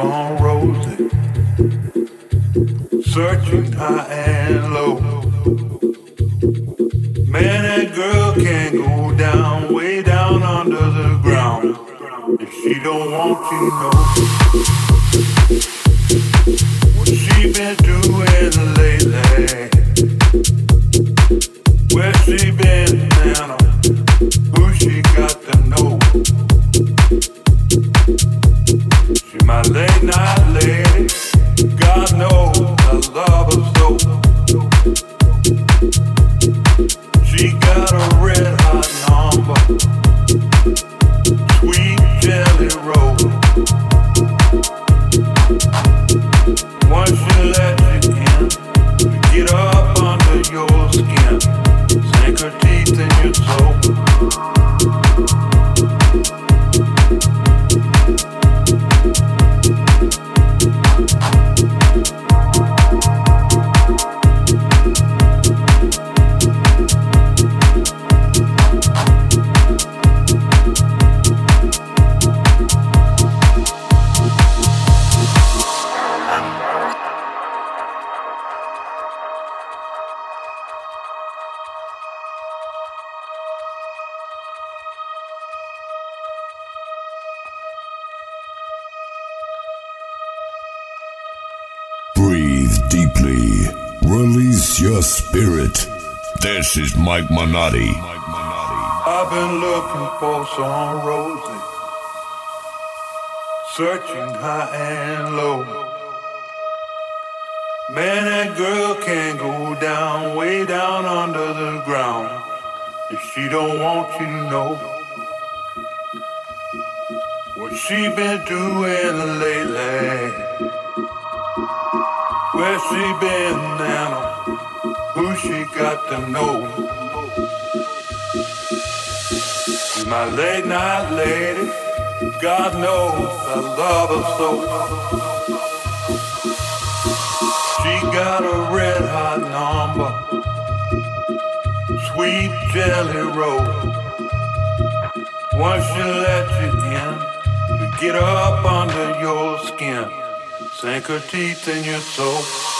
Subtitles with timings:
[0.00, 1.08] Rosy,
[3.02, 5.00] searching high and low.
[7.26, 11.76] Man and girl can't go down, way down under the ground.
[12.40, 13.90] If she don't want you, know
[16.96, 19.68] what she been doing lately.
[21.94, 23.61] Where she been now?
[96.74, 97.92] This is Mike Minotti.
[99.04, 101.62] I've been looking for some roses,
[103.74, 105.64] searching high and low.
[107.92, 112.42] Man and girl can't go down, way down under the ground.
[113.10, 114.74] If she don't want you to know
[117.56, 120.32] what she been doing lately.
[122.54, 124.31] Where she been now?
[125.14, 126.52] Who she got to know?
[129.92, 131.70] She's my late night lady.
[132.40, 134.48] God knows I love her so.
[137.82, 140.10] She got a red hot number.
[142.12, 143.66] Sweet jelly roll.
[145.60, 147.12] Once she let you in,
[147.80, 150.10] you get up under your skin.
[150.72, 152.71] Sink her teeth in your soul.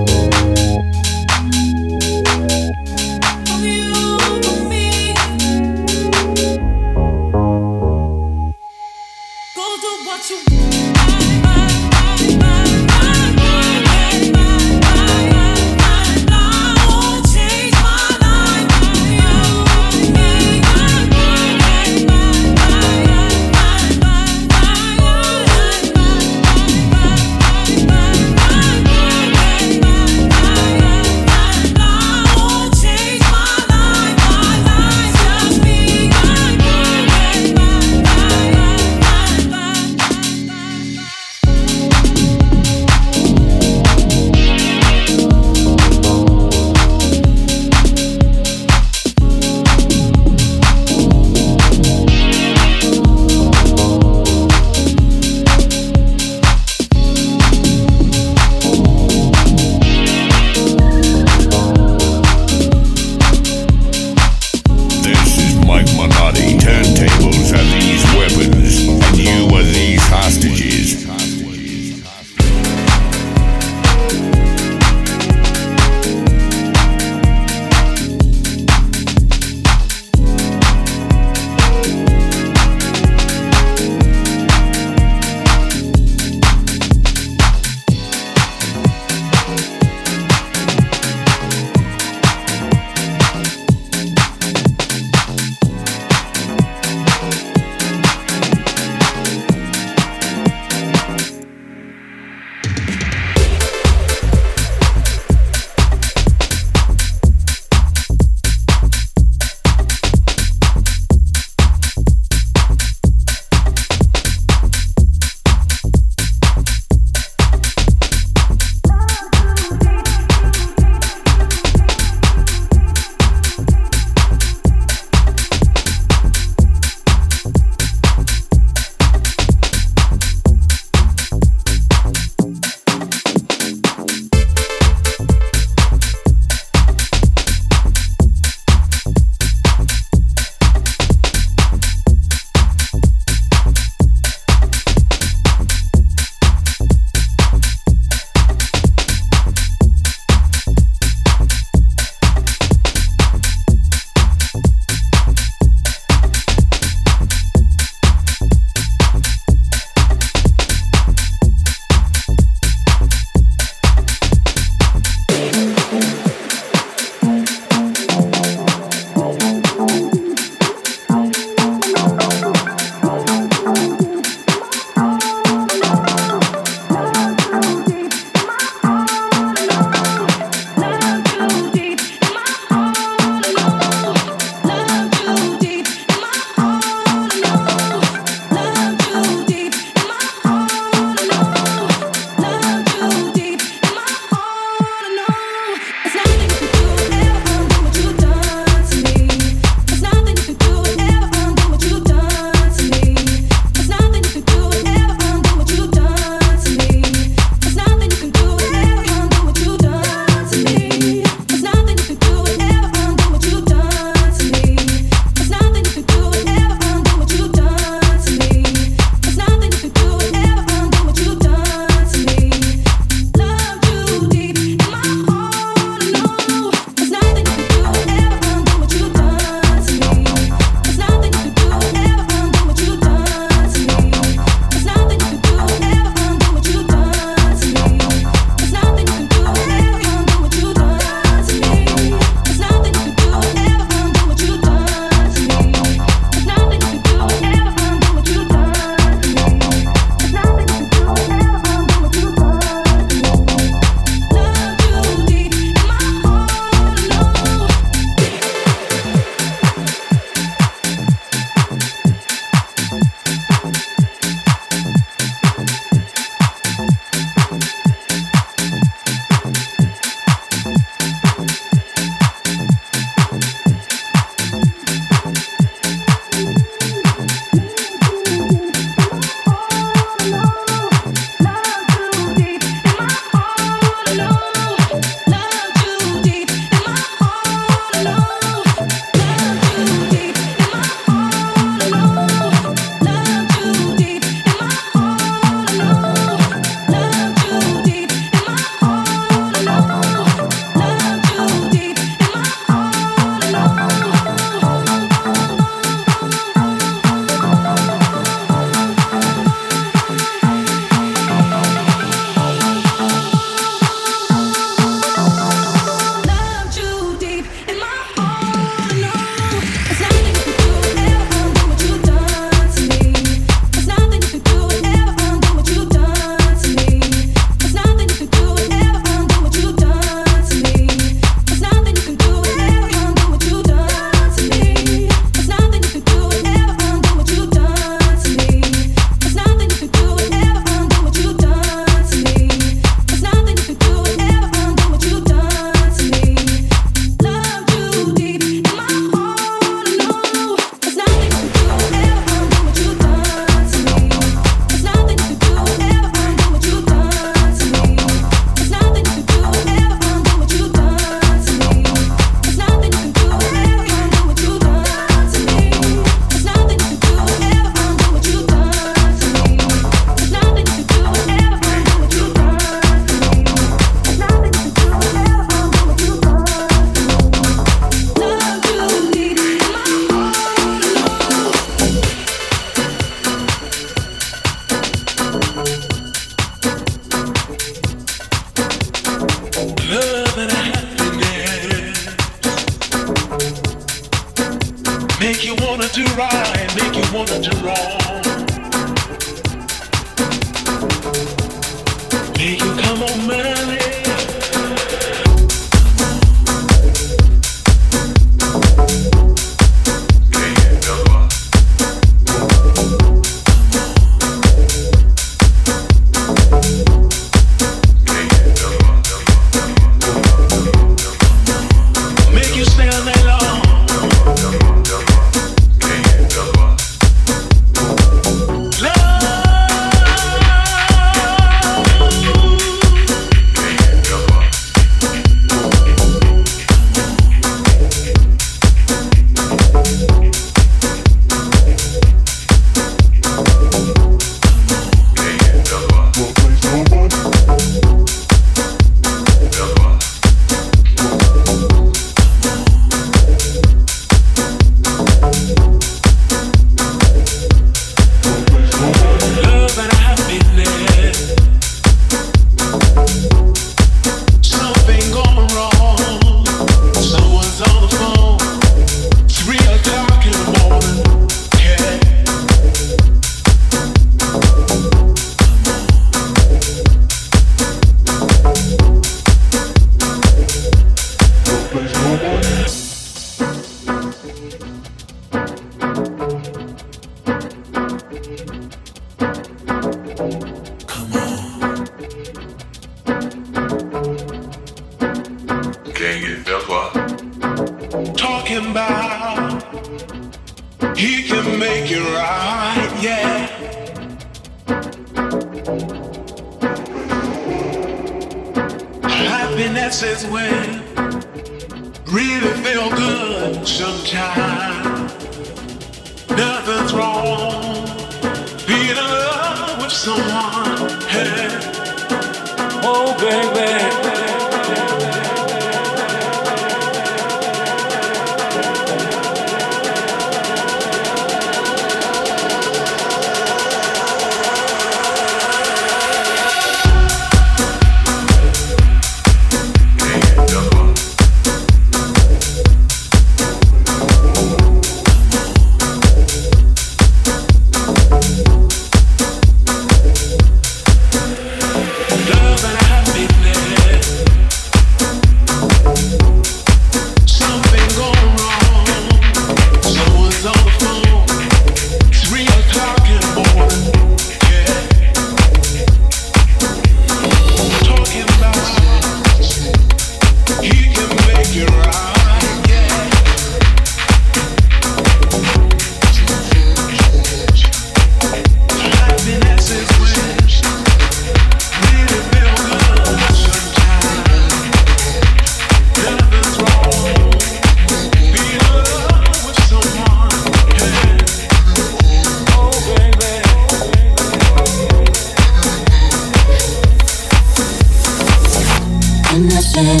[599.86, 600.00] and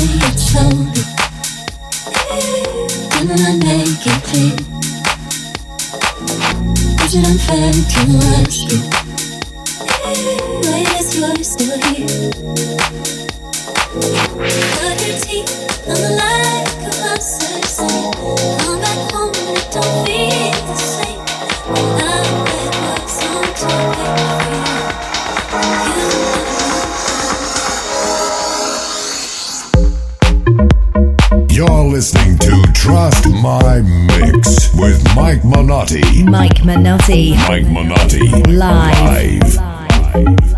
[3.30, 4.56] I make it clear?
[7.04, 8.93] Is it unfair to you?
[36.34, 37.30] Mike Minotti.
[37.48, 38.18] Mike Minotti.
[38.50, 38.54] Live.
[38.58, 39.54] Live.
[39.54, 40.53] Live.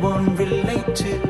[0.00, 1.29] won't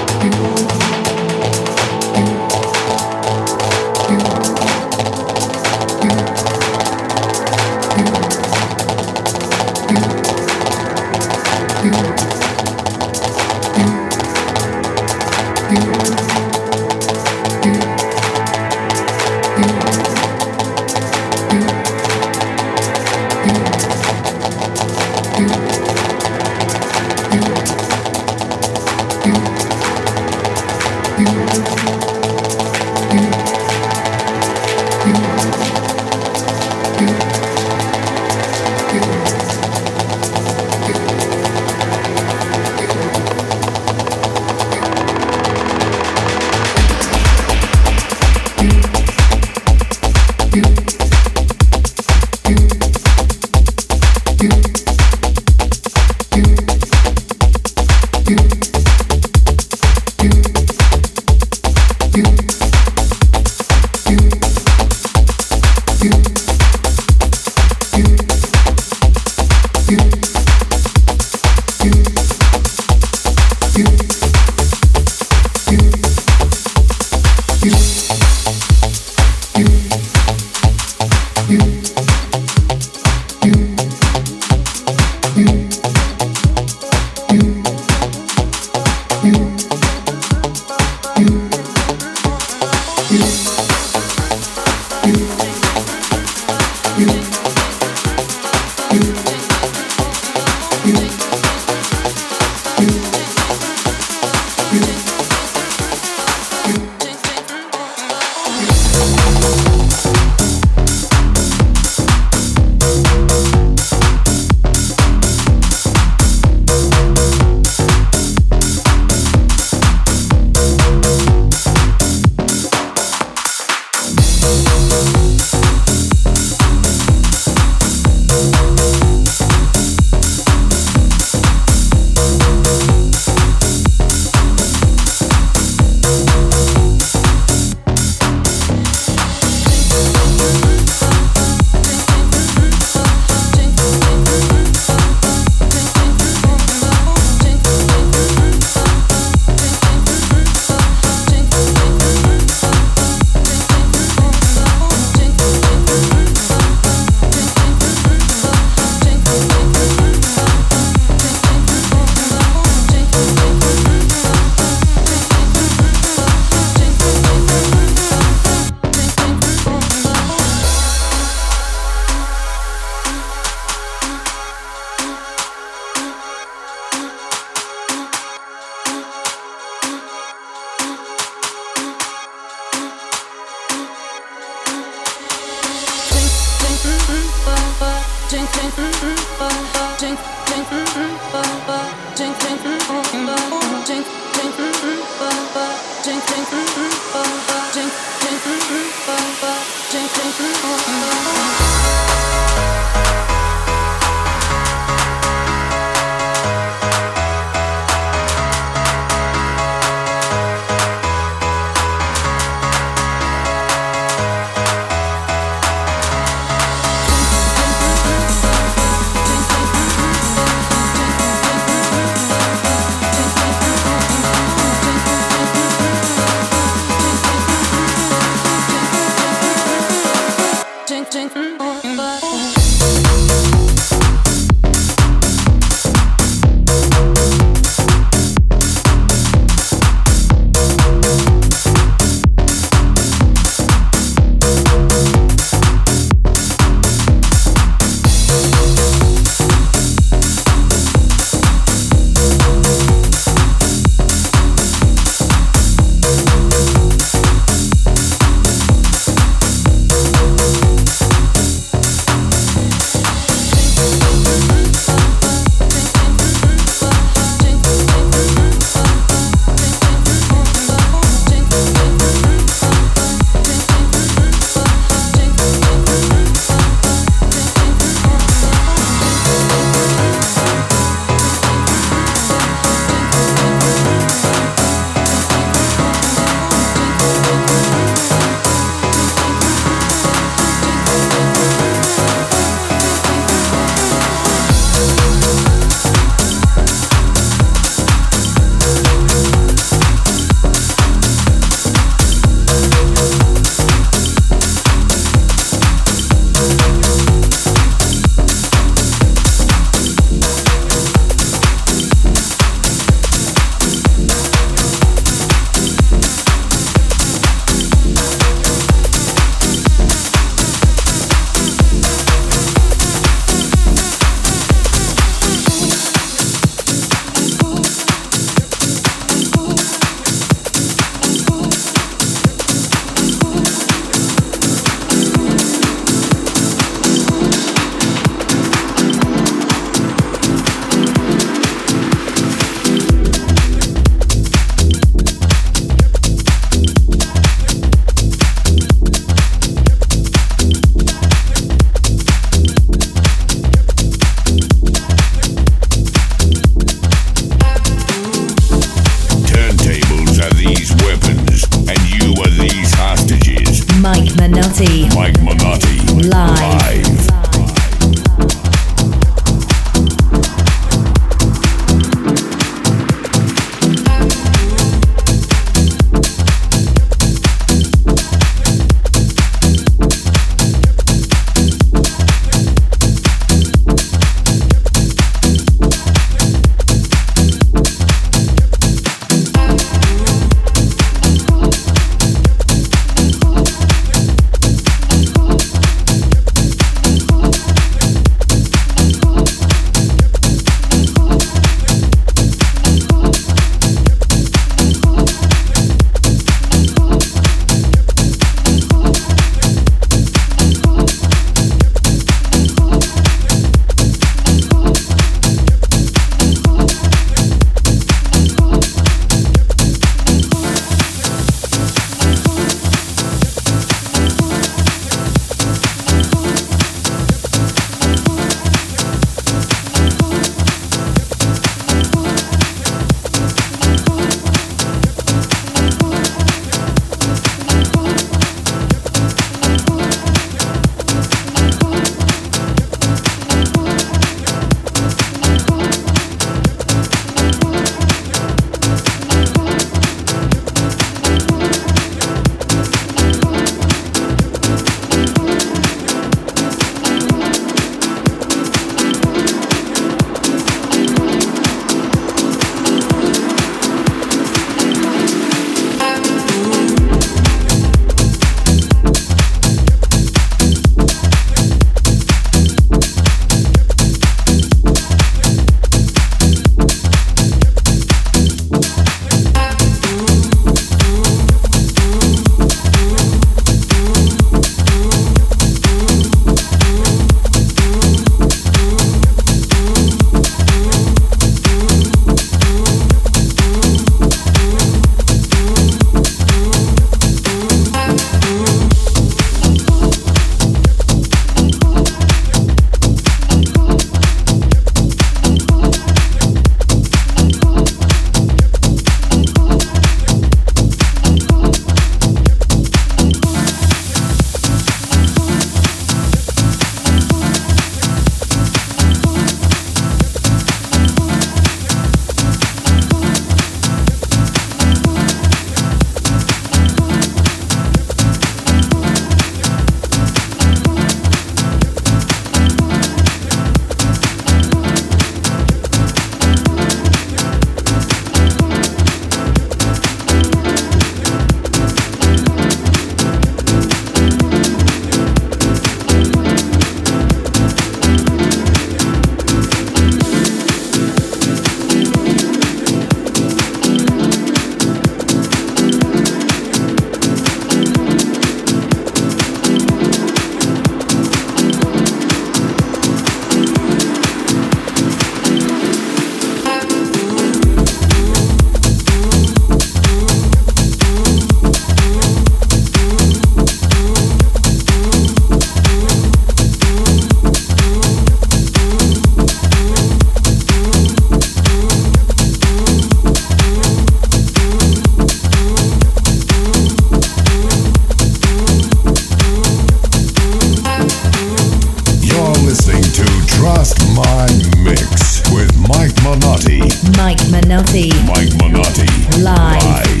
[596.11, 596.59] Mike Minotti.
[596.97, 597.89] Mike Minotti.
[598.05, 598.85] Mike Minotti.
[599.23, 599.63] Live.
[599.63, 600.00] Live.